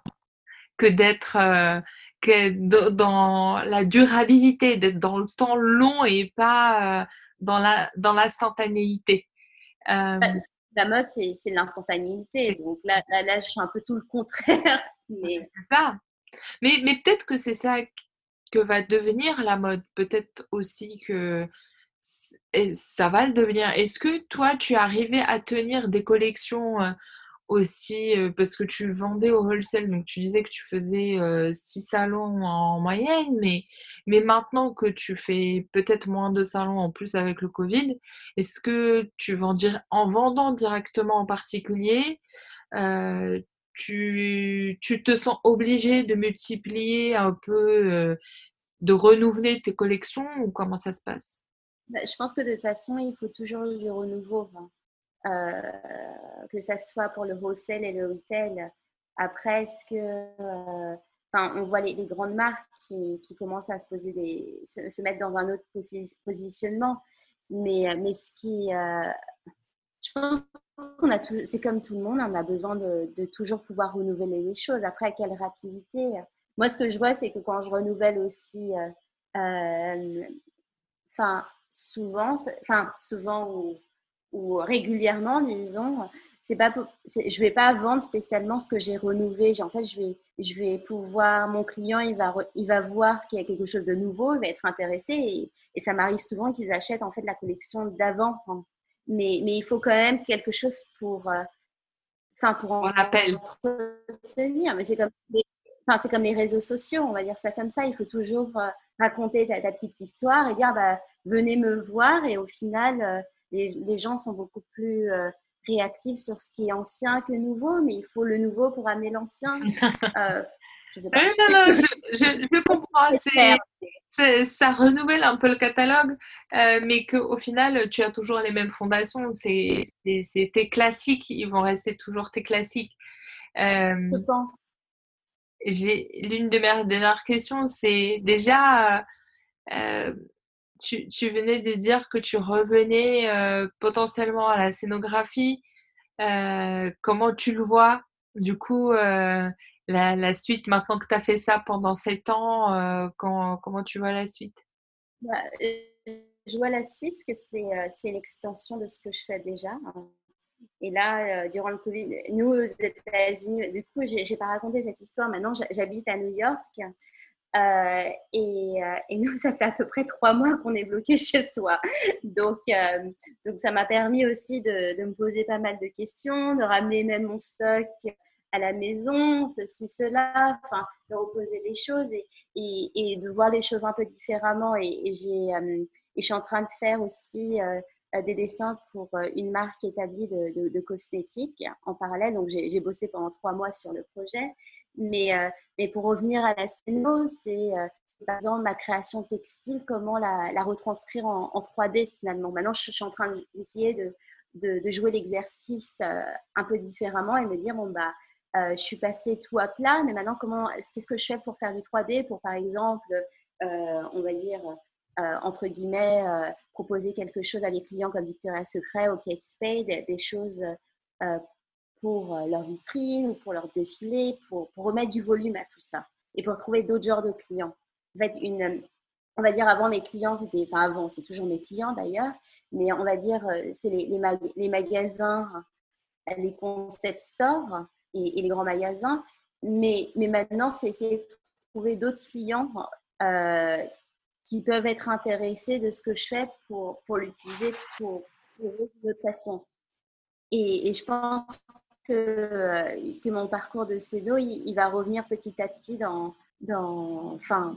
[0.78, 1.80] que d'être euh,
[2.22, 7.06] que dans la durabilité, d'être dans le temps long et pas euh,
[7.42, 9.28] dans la dans l'instantanéité.
[9.90, 10.28] Euh, bah,
[10.76, 12.56] la mode, c'est l'instantanéité.
[12.56, 14.82] Donc là, là, je suis un peu tout le contraire.
[15.10, 15.50] Mais...
[15.56, 15.96] C'est ça.
[16.62, 17.80] Mais, mais peut-être que c'est ça
[18.52, 19.84] que va devenir la mode.
[19.96, 21.48] Peut-être aussi que
[22.74, 23.70] ça va le devenir.
[23.72, 26.92] Est-ce que toi, tu arrivais à tenir des collections euh,
[27.52, 31.18] aussi parce que tu vendais au wholesale, donc tu disais que tu faisais
[31.54, 33.66] six salons en moyenne, mais,
[34.08, 38.00] mais maintenant que tu fais peut-être moins de salons en plus avec le Covid,
[38.38, 39.58] est-ce que tu vends
[39.90, 42.22] en vendant directement en particulier,
[43.74, 48.18] tu, tu, te sens obligé de multiplier un peu,
[48.80, 51.42] de renouveler tes collections ou comment ça se passe?
[51.90, 54.50] Bah, Je pense que de toute façon, il faut toujours du renouveau.
[54.56, 54.70] Hein.
[55.28, 55.62] Euh,
[56.52, 58.72] que ça soit pour le wholesale et le retail.
[59.18, 60.96] Après, est-ce que, euh,
[61.32, 65.20] enfin, on voit les, grandes marques qui, qui, commencent à se poser des, se, mettre
[65.20, 65.64] dans un autre
[66.26, 67.04] positionnement,
[67.52, 69.12] mais, mais ce qui, euh,
[70.04, 70.50] je pense
[70.98, 74.42] qu'on a c'est comme tout le monde, on a besoin de, de, toujours pouvoir renouveler
[74.42, 74.84] les choses.
[74.84, 76.04] Après, à quelle rapidité?
[76.58, 78.72] Moi, ce que je vois, c'est que quand je renouvelle aussi,
[79.36, 83.78] enfin, souvent, enfin, souvent ou
[84.34, 86.10] régulièrement, disons,
[86.42, 86.74] c'est pas,
[87.06, 89.62] je vais pas vendre spécialement ce que j'ai renouvelé.
[89.62, 93.38] En fait, je vais, je vais pouvoir, mon client, il va, il va voir qu'il
[93.40, 95.14] y a quelque chose de nouveau, il va être intéressé
[95.76, 98.36] et, ça m'arrive souvent qu'ils achètent en fait la collection d'avant.
[98.48, 98.66] Hein.
[99.08, 101.44] Mais, mais il faut quand même quelque chose pour, euh,
[102.36, 104.76] enfin, pour en, entretenir.
[104.76, 105.12] Mais c'est comme,
[105.88, 107.86] enfin, c'est comme les réseaux sociaux, on va dire ça comme ça.
[107.86, 108.68] Il faut toujours euh,
[109.00, 113.98] raconter ta, petite histoire et dire, bah, venez me voir et au final, euh, les,
[113.98, 115.30] gens sont beaucoup plus euh,
[115.68, 119.10] réactifs sur ce qui est ancien que nouveau, mais il faut le nouveau pour amener
[119.10, 119.60] l'ancien.
[120.18, 120.44] Euh,
[120.94, 121.24] je sais pas.
[121.24, 123.18] non, non, je, comprends.
[124.58, 126.18] ça renouvelle un peu le catalogue,
[126.54, 129.32] euh, mais qu'au final, tu as toujours les mêmes fondations.
[129.32, 132.92] C'est tes classiques, ils vont rester toujours tes classiques.
[133.56, 134.52] je pense.
[135.66, 139.06] L'une de mes dernières questions, c'est déjà,
[140.82, 145.62] tu, venais de dire que tu revenais euh, potentiellement à la scénographie.
[146.20, 148.04] Euh, comment tu le vois
[148.36, 149.50] Du coup, euh,
[149.88, 154.28] la, suite, maintenant que tu as fait ça pendant sept ans, comment tu vois la
[154.28, 154.58] suite?
[155.22, 155.42] Bah,
[156.48, 159.72] Je vois la suite que c'est l'extension de ce que je fais déjà.
[160.80, 165.30] Et là, durant le Covid, nous aux États-Unis, du coup, j'ai pas raconté cette histoire.
[165.30, 166.80] Maintenant, j'habite à New York.
[167.56, 171.42] Euh, et, euh, nous, ça fait à peu près trois mois qu'on est bloqué chez
[171.42, 171.80] soi.
[172.24, 173.12] Donc, euh,
[173.46, 177.04] donc ça m'a permis aussi de, de, me poser pas mal de questions, de ramener
[177.04, 177.88] même mon stock
[178.54, 183.62] à la maison, ceci, cela, enfin, de reposer les choses et, et, de voir les
[183.62, 184.76] choses un peu différemment.
[184.76, 187.60] Et, je suis en train de faire aussi
[188.26, 192.34] des dessins pour une marque établie de, de, cosmétiques en parallèle.
[192.34, 194.52] Donc, j'ai, bossé pendant trois mois sur le projet.
[195.02, 195.32] Mais,
[195.78, 197.72] mais pour revenir à la scéno, c'est,
[198.28, 202.52] par exemple ma création textile, comment la, retranscrire en, en, 3D finalement.
[202.52, 204.16] Maintenant, je, suis en train d'essayer de,
[204.56, 206.22] de, jouer l'exercice euh,
[206.56, 208.14] un peu différemment et me dire bon bah
[208.58, 211.58] euh, je suis passée tout à plat, mais maintenant comment qu'est-ce que je fais pour
[211.58, 213.14] faire du 3D pour par exemple
[213.64, 214.62] euh, on va dire
[215.44, 216.24] entre guillemets
[216.74, 220.64] proposer quelque chose à des clients comme Victoria's Secret ou Kate Spade, des, choses
[222.02, 226.08] pour leur vitrine ou pour leur défilé, pour, pour, remettre du volume à tout ça
[226.36, 227.76] et pour trouver d'autres genres de clients.
[228.16, 228.82] En fait, une,
[229.38, 232.32] on va dire avant mes clients, c'était, enfin avant, c'est toujours mes clients d'ailleurs,
[232.72, 234.08] mais on va dire euh, c'est les,
[234.56, 235.50] les, magasins,
[236.38, 239.24] les concept stores et, les grands magasins.
[239.64, 241.28] Mais, mais maintenant, c'est essayer de
[241.74, 242.72] trouver d'autres clients
[243.22, 243.84] euh,
[244.46, 248.24] qui peuvent être intéressés de ce que je fais pour, pour l'utiliser pour,
[248.60, 249.66] d'autres façons.
[250.52, 251.42] Et, je pense
[252.08, 257.34] que, euh, que mon parcours de CEDO, il, va revenir petit à petit dans, dans
[257.34, 257.76] enfin,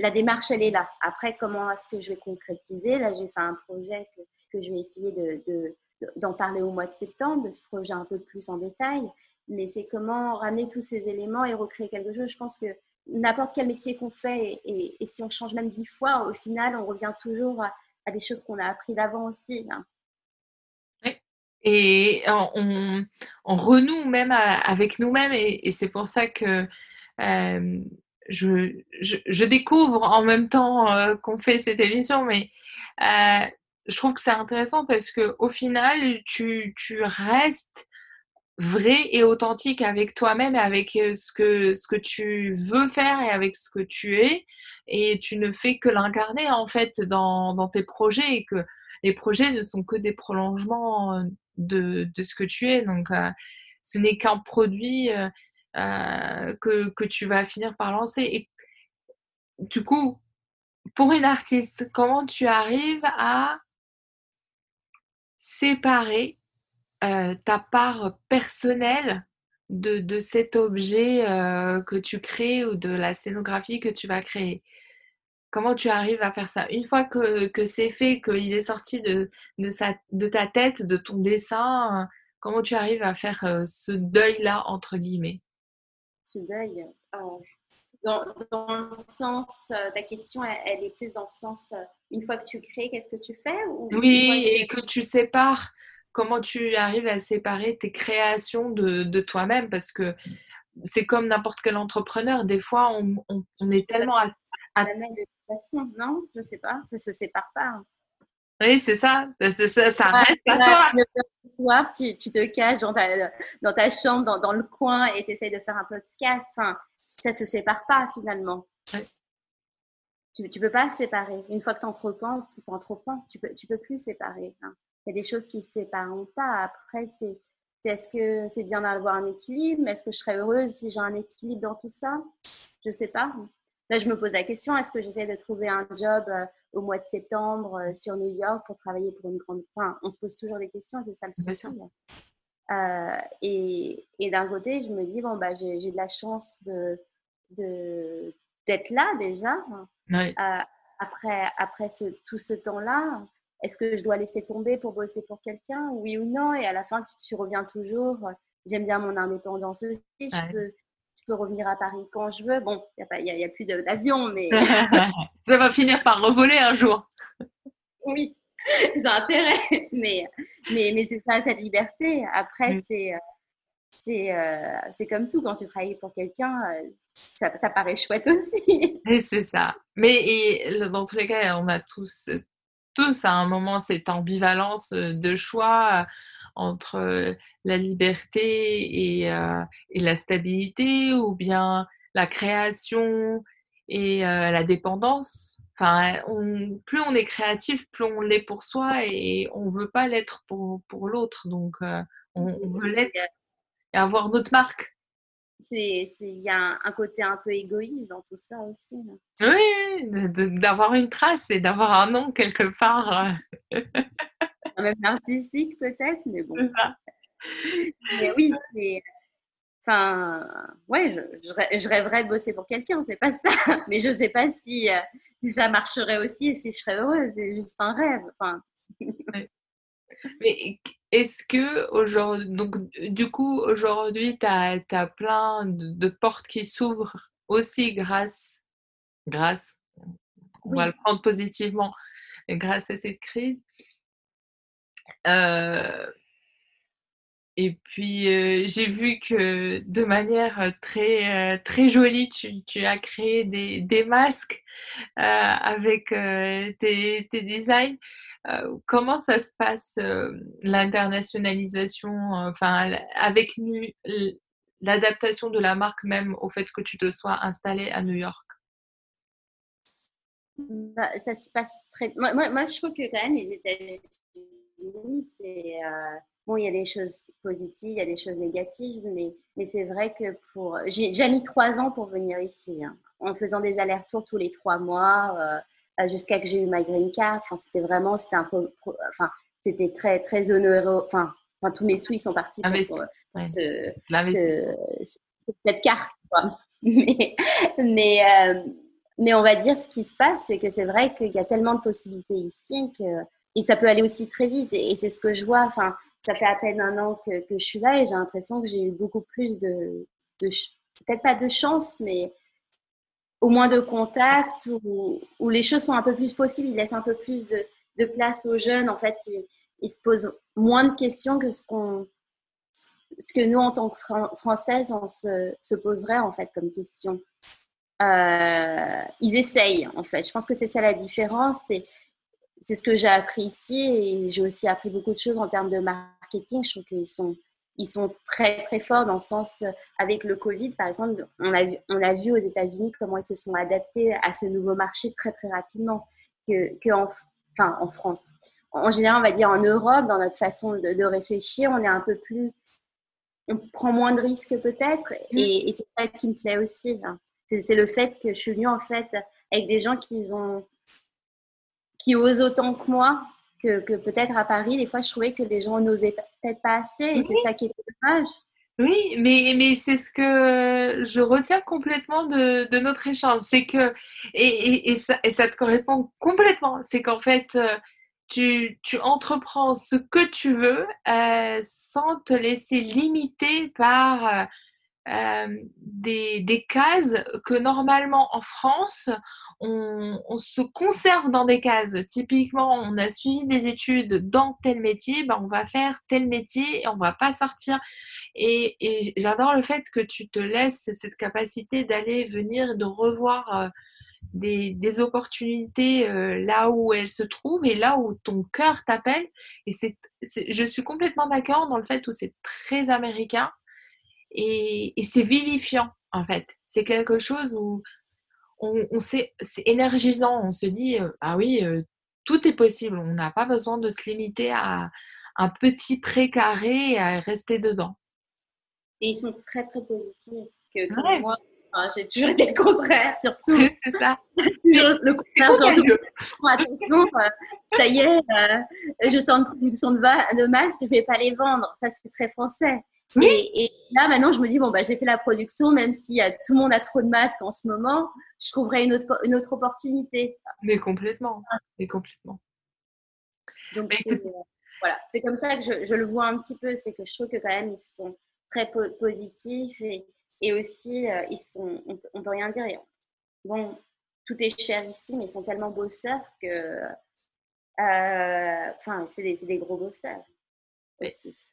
[0.00, 0.88] la démarche, elle est là.
[1.00, 2.98] Après, comment est-ce que je vais concrétiser?
[2.98, 4.08] Là, j'ai fait un projet
[4.52, 5.76] que, je vais essayer de,
[6.16, 9.02] d'en parler au mois de septembre, de ce projet un peu plus en détail.
[9.48, 12.30] Mais c'est comment ramener tous ces éléments et recréer quelque chose.
[12.30, 12.66] Je pense que
[13.06, 16.76] n'importe quel métier qu'on fait, et, et, si on change même dix fois, au final,
[16.76, 19.66] on revient toujours à, des choses qu'on a appris d'avant aussi.
[19.70, 19.84] Hein.
[21.64, 23.06] Et on,
[23.44, 25.32] renoue même avec nous-mêmes.
[25.32, 26.66] Et, c'est pour ça que
[27.20, 27.80] euh,
[28.28, 32.50] je, je, découvre en même temps euh, qu'on fait cette émission, mais
[33.02, 33.46] euh,
[33.86, 37.86] je trouve que c'est intéressant parce que au final, tu, tu restes
[38.58, 43.30] vrai et authentique avec toi-même et avec ce que, ce que tu veux faire et
[43.30, 44.46] avec ce que tu es.
[44.86, 48.64] Et tu ne fais que l'incarner en fait dans, dans tes projets et que
[49.02, 51.24] les projets ne sont que des prolongements
[51.56, 52.82] de, de ce que tu es.
[52.82, 53.08] Donc,
[53.82, 55.10] ce n'est qu'un produit
[55.76, 58.22] euh, que, que, tu vas finir par lancer.
[58.22, 58.48] Et
[59.58, 60.20] du coup,
[60.94, 63.58] pour une artiste, comment tu arrives à
[65.36, 66.36] séparer
[67.02, 69.26] euh, ta part personnelle
[69.68, 74.22] de, de cet objet euh, que tu crées ou de la scénographie que tu vas
[74.22, 74.62] créer?
[75.54, 76.66] Comment tu arrives à faire ça?
[76.70, 80.84] Une fois que, que c'est fait, qu'il est sorti de, de, sa, de ta tête,
[80.84, 82.08] de ton dessin,
[82.40, 85.42] comment tu arrives à faire ce deuil-là, entre guillemets?
[86.24, 86.84] Ce deuil.
[87.14, 87.18] Euh,
[88.02, 92.22] dans, dans, le sens, euh, ta question, elle, est plus dans le sens, euh, une
[92.22, 93.64] fois que tu crées, qu'est-ce que tu fais?
[93.92, 95.72] Oui, et que tu sépares,
[96.10, 100.16] comment tu arrives à séparer tes créations de, de toi-même, parce que
[100.82, 103.24] c'est comme n'importe quel entrepreneur, des fois, on,
[103.60, 104.16] on, est tellement...
[104.16, 104.34] À,
[104.74, 104.86] à...
[105.46, 106.22] façon, non?
[106.34, 107.66] Je ne sais pas, ça ne se sépare pas.
[107.66, 107.86] Hein.
[108.60, 109.28] Oui, c'est ça.
[109.40, 110.90] Ça, ça reste à toi.
[110.94, 113.30] Le soir, tu, tu, te caches dans ta,
[113.62, 116.54] dans ta chambre, dans, dans le coin et tu essayes de faire un podcast.
[116.56, 116.78] Enfin,
[117.16, 118.66] ça ne se sépare pas finalement.
[120.34, 121.44] Tu ne peux pas séparer.
[121.48, 123.24] Une fois que tu entreprends, tu t'entreprends.
[123.28, 124.54] Tu peux, tu peux plus séparer.
[124.62, 124.74] Hein.
[125.06, 126.64] Il y a des choses qui ne se séparent pas.
[126.64, 127.38] Après, c'est
[127.84, 129.86] est-ce que c'est bien d'avoir un équilibre?
[129.88, 132.22] Est-ce que je serais heureuse si j'ai un équilibre dans tout ça?
[132.82, 133.32] Je ne sais pas.
[133.90, 136.80] Là, je me pose la question, est-ce que j'essaie de trouver un job euh, au
[136.80, 139.62] mois de septembre euh, sur New York pour travailler pour une grande...
[139.76, 141.66] Enfin, on se pose toujours des questions, c'est ça le souci.
[142.70, 146.98] Euh, et, et d'un côté, je me dis, bon, bah, j'ai de la chance de
[148.66, 149.54] d'être là déjà.
[150.98, 153.22] après après ce, tout ce temps-là,
[153.62, 156.54] est-ce que je dois laisser tomber pour bosser pour quelqu'un, oui ou non?
[156.54, 158.18] Et à la fin, tu, reviens toujours.
[158.66, 160.02] J'aime bien mon indépendance aussi.
[160.20, 160.72] Je peux
[161.26, 162.60] peux revenir à Paris quand je veux.
[162.60, 164.50] Bon, il n'y a, a, plus d'avion, mais.
[165.46, 167.10] ça va finir par revoler un jour.
[168.04, 168.36] oui,
[168.96, 169.88] c'est intérêt.
[169.92, 170.26] Mais,
[170.70, 172.26] mais, mais c'est ça, cette liberté.
[172.32, 173.12] Après, c'est.
[173.96, 176.90] C'est, euh, c'est comme tout, quand tu travailles pour quelqu'un, euh,
[177.34, 179.00] ça, ça, paraît chouette aussi.
[179.08, 179.76] Et c'est ça.
[179.94, 182.28] Mais et, dans tous les cas, on a tous,
[182.92, 186.08] tous à un moment cette ambivalence de choix
[186.54, 193.42] entre la liberté et, et, la stabilité ou bien la création
[193.88, 195.58] et la dépendance?
[195.76, 196.20] Enfin,
[196.86, 200.82] plus on est créatif, plus on l'est pour soi et on veut pas l'être pour,
[200.88, 201.48] pour l'autre.
[201.48, 201.76] Donc,
[202.34, 203.12] on, veut l'être
[203.94, 204.94] et avoir notre marque.
[205.70, 208.96] Il y a un, côté un peu égoïste dans tout ça aussi.
[209.40, 210.08] Oui,
[210.60, 213.34] d'avoir une trace et d'avoir un nom quelque part.
[214.84, 216.56] Même narcissique peut-être, mais bon.
[218.20, 218.52] mais oui,
[219.86, 220.46] Enfin,
[220.88, 221.20] ouais, je,
[221.78, 223.50] je, rêverais de bosser pour quelqu'un, c'est pas ça.
[223.88, 224.98] Mais je sais pas si, euh,
[225.38, 227.32] si ça marcherait aussi et si je serais heureuse.
[227.34, 228.22] C'est juste un rêve.
[228.38, 228.62] Enfin.
[230.40, 230.80] Mais
[231.12, 232.76] est-ce que aujourd'hui, donc
[233.10, 238.56] du coup, aujourd'hui, tu as, as, plein de, portes qui s'ouvrent aussi grâce,
[239.26, 239.70] grâce,
[240.62, 241.92] on va le prendre positivement,
[242.48, 243.62] grâce à cette crise.
[245.26, 246.06] Euh,
[247.56, 253.44] et puis, euh, j'ai vu que de manière très, euh, très jolie, tu, as créé
[253.44, 254.62] des, des masques
[255.16, 257.96] avec tes, tes, designs.
[258.86, 259.98] comment ça se passe,
[260.62, 263.52] l'internationalisation, enfin, avec
[264.80, 268.44] l'adaptation de la marque même au fait que tu te sois installée à New York?
[270.56, 272.12] Bah, Ça se passe très...
[272.16, 274.00] Moi, moi, moi, je trouve que quand même les États-Unis,
[275.20, 275.80] c'est
[276.46, 279.64] Bon, il y a des choses positives, il y a des choses négatives, mais, mais
[279.64, 280.78] c'est vrai que pour.
[280.86, 284.50] J'ai déjà mis trois ans pour venir ici, hein, en faisant des allers-retours tous les
[284.50, 285.34] trois mois,
[285.98, 287.38] euh, jusqu'à que j'ai eu ma green card.
[287.38, 288.18] Enfin, c'était vraiment.
[288.18, 288.48] C'était un
[289.08, 289.30] Enfin,
[289.62, 291.02] c'était très, très onéreux.
[291.06, 293.02] Enfin, enfin, tous mes sous, ils sont partis pour,
[295.64, 296.10] cette carte.
[296.86, 297.34] Mais,
[297.78, 298.62] mais, euh,
[299.16, 301.44] mais on va dire ce qui se passe, c'est que c'est vrai qu'il y a
[301.46, 303.22] tellement de possibilités ici que.
[303.54, 304.72] Et ça peut aller aussi très vite.
[304.72, 305.62] Et, c'est ce que je vois.
[305.62, 308.66] Enfin, ça fait à peine un an que, je suis là et j'ai l'impression que
[308.66, 310.06] j'ai eu beaucoup plus de,
[310.38, 312.32] peut-être pas de chance, mais
[313.40, 316.68] au moins de contact où, où, les choses sont un peu plus possibles.
[316.68, 318.88] Ils laissent un peu plus de, place aux jeunes.
[318.90, 319.16] En fait,
[319.80, 322.08] ils, se posent moins de questions que ce qu'on
[323.18, 323.98] ce que nous, en tant que
[324.36, 327.20] Françaises, on se, se poserait en fait comme question.
[328.02, 330.26] Euh, ils essayent en fait.
[330.26, 331.70] Je pense que c'est ça la différence.
[332.60, 335.70] C'est ce que j'ai appris ici et j'ai aussi appris beaucoup de choses en termes
[335.70, 336.64] de marketing.
[336.64, 337.36] Je trouve qu'ils sont,
[337.76, 339.64] ils sont très, très forts dans le sens,
[339.98, 343.22] avec le Covid, par exemple, on a vu, on a vu aux États-Unis comment ils
[343.22, 346.06] se sont adaptés à ce nouveau marché très, très rapidement
[346.48, 347.06] que, que en,
[347.52, 348.30] enfin, en France.
[348.72, 352.00] En général, on va dire en Europe, dans notre façon de, réfléchir, on est un
[352.00, 352.52] peu plus,
[353.48, 355.38] on prend moins de risques peut-être mmh.
[355.38, 357.00] et, c'est ça qui me plaît aussi.
[357.04, 357.18] Hein.
[357.46, 359.06] C'est le fait que je suis venue en fait
[359.52, 360.64] avec des gens qui ont
[362.04, 363.22] qui osent autant que moi,
[363.62, 366.76] que, que peut-être à Paris, des fois, je trouvais que les gens n'osaient peut-être pas
[366.76, 368.26] assez, et c'est ça qui est dommage.
[368.78, 373.40] Oui, mais, mais c'est ce que je retiens complètement de, de notre échange.
[373.40, 373.94] C'est que,
[374.34, 377.76] et, et, ça, et, ça, te correspond complètement, c'est qu'en fait, euh,
[378.28, 384.48] tu, tu, entreprends ce que tu veux euh, sans te laisser limiter par
[385.08, 387.14] euh des, des, cases
[387.44, 389.10] que normalement en France,
[389.60, 391.94] on, se conserve dans des cases.
[392.08, 396.82] Typiquement, on a suivi des études dans tel métier, ben on va faire tel métier
[396.82, 397.80] et on va pas sortir.
[398.34, 403.68] Et, j'adore le fait que tu te laisses cette capacité d'aller venir, de revoir euh,
[404.32, 409.26] des, opportunités euh, là où elles se trouvent et là où ton cœur t'appelle.
[409.66, 413.50] Et c'est, je suis complètement d'accord dans le fait où c'est très américain
[414.30, 416.46] et, et c'est vivifiant en fait.
[416.66, 417.82] C'est quelque chose où
[418.64, 419.32] on, c'est
[419.66, 420.42] énergisant.
[420.44, 421.82] On se dit, euh, ah oui, euh,
[422.24, 422.98] tout est possible.
[422.98, 424.90] On n'a pas besoin de se limiter à
[425.36, 427.96] un petit précaré et à rester dedans.
[429.00, 430.48] Et ils sont très, très positifs.
[430.74, 431.36] Que, moi,
[431.94, 433.56] j'ai toujours été le contraire, surtout.
[433.84, 434.18] c'est ça.
[434.36, 435.50] le contraire,
[436.48, 437.28] attention, euh,
[437.76, 438.20] ça y est,
[439.10, 441.72] je sens une production de, de masques, je ne vais pas les vendre.
[441.76, 442.84] Ça, c'est très français.
[443.20, 446.54] Et, là, maintenant, je me dis, bon, bah, j'ai fait la production, même si tout
[446.54, 449.52] le monde a trop de masques en ce moment, je trouverai une autre, une autre
[449.52, 450.38] opportunité.
[450.62, 451.44] Mais complètement.
[451.78, 452.40] Mais complètement.
[453.74, 454.22] Donc, c'est,
[454.80, 454.98] voilà.
[455.10, 456.74] c'est comme ça que je, je, le vois un petit peu.
[456.74, 458.16] C'est que je trouve que quand même, ils sont
[458.50, 460.06] très positifs et,
[460.40, 462.80] et aussi, euh, ils sont, on, ne peut rien dire.
[463.44, 463.76] bon,
[464.26, 466.80] tout est cher ici, mais ils sont tellement bosseurs que.
[467.80, 470.24] Euh, enfin, c'est des, des, gros bosseurs
[471.00, 471.48] aussi.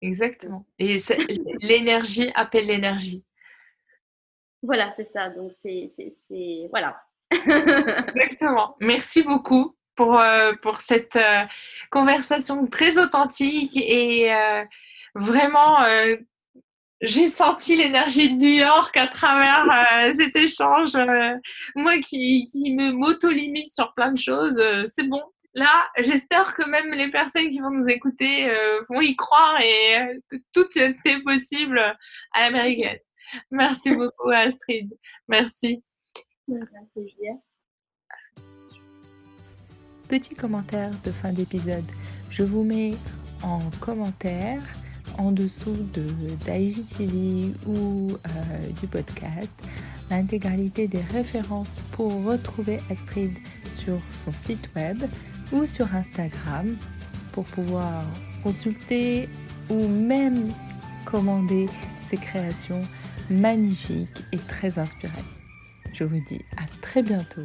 [0.00, 0.66] Exactement.
[0.78, 1.00] Et
[1.60, 3.24] l'énergie appelle l'énergie.
[4.62, 5.28] Voilà, c'est ça.
[5.30, 5.86] Donc, c'est.
[6.70, 7.00] Voilà.
[7.30, 8.76] Exactement.
[8.80, 11.44] Merci beaucoup pour, euh, pour cette euh,
[11.90, 14.64] conversation très authentique et euh,
[15.14, 15.78] vraiment.
[17.00, 19.66] j'ai senti l'énergie de New York à travers
[20.16, 20.96] cet échange.
[21.76, 25.22] moi qui, qui me m'auto-limite sur plein de choses, c'est bon,
[25.54, 29.98] là, j'espère que même les personnes qui vont nous écouter euh, vont y croire et
[29.98, 31.78] euh, que tout est possible
[32.32, 32.98] à l'américaine.
[33.50, 34.96] Merci beaucoup, Astrid.
[35.28, 35.82] Merci.
[40.08, 41.84] Petit commentaire de fin d'épisode.
[42.30, 42.92] Je vous mets
[43.42, 44.62] en commentaire
[45.18, 46.02] en dessous de
[46.44, 49.52] d'IGTV ou euh, du podcast
[50.10, 53.32] l'intégralité des références pour retrouver Astrid
[53.74, 55.02] sur son site web
[55.52, 56.76] ou sur Instagram
[57.32, 58.04] pour pouvoir
[58.42, 59.28] consulter
[59.70, 60.52] ou même
[61.04, 61.66] commander
[62.08, 62.82] ses créations
[63.30, 65.12] magnifiques et très inspirées.
[65.92, 67.42] Je vous dis à très bientôt